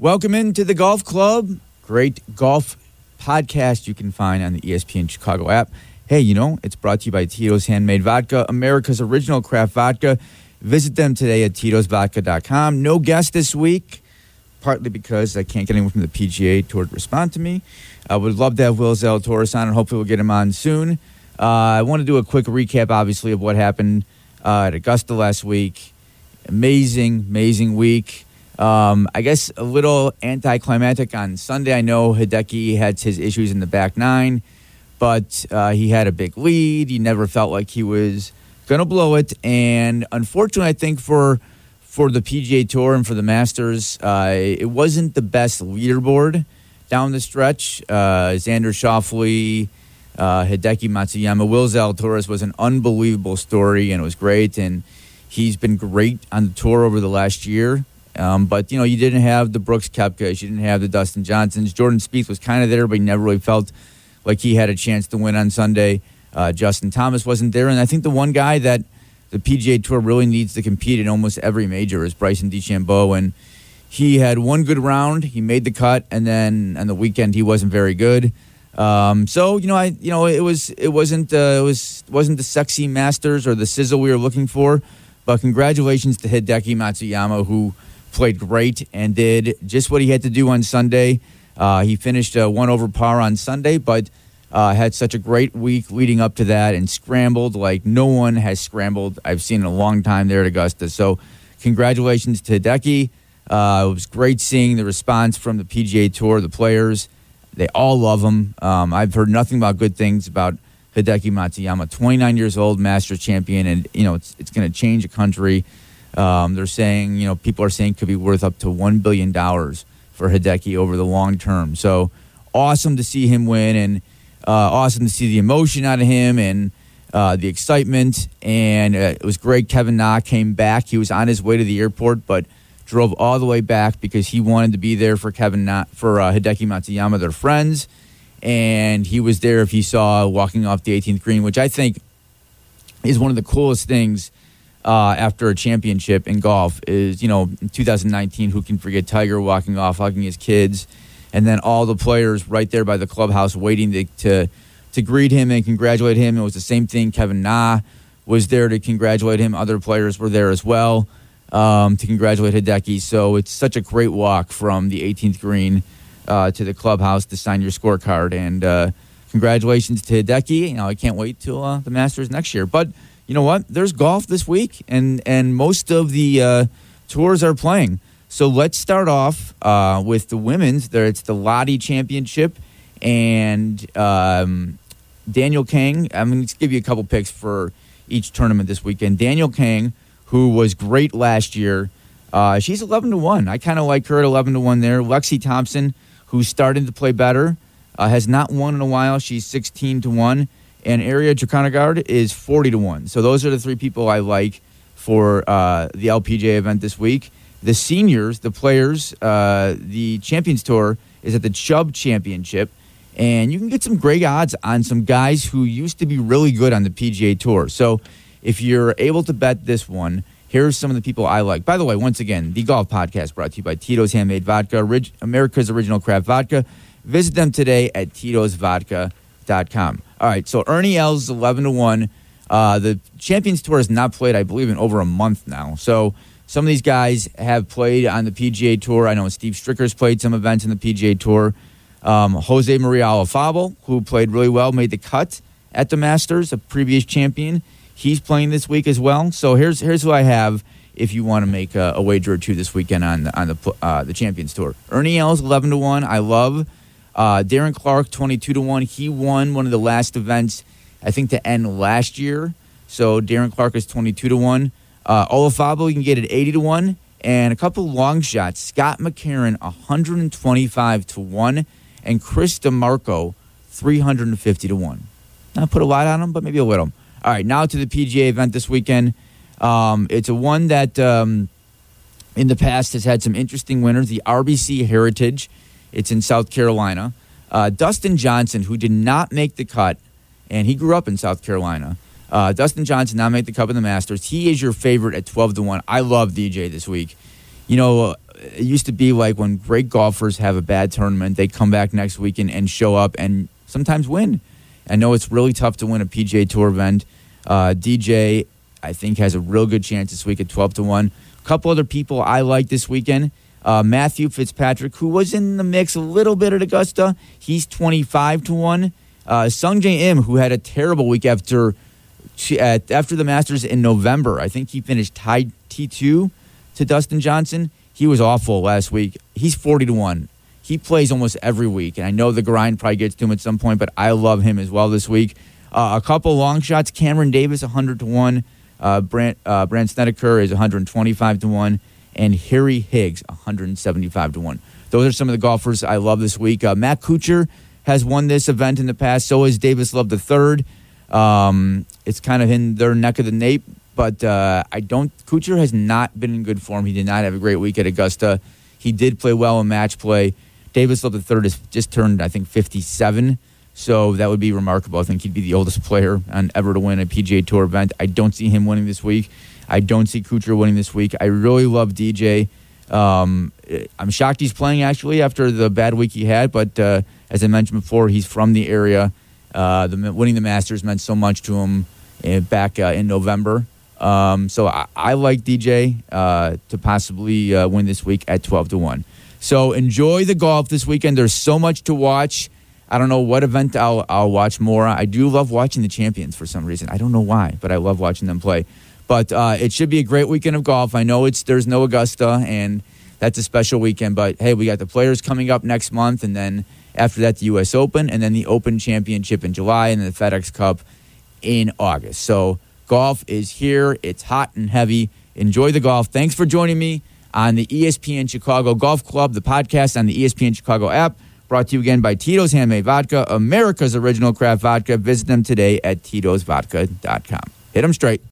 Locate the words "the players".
106.40-107.08, 151.84-152.48, 208.40-209.14, 404.78-405.20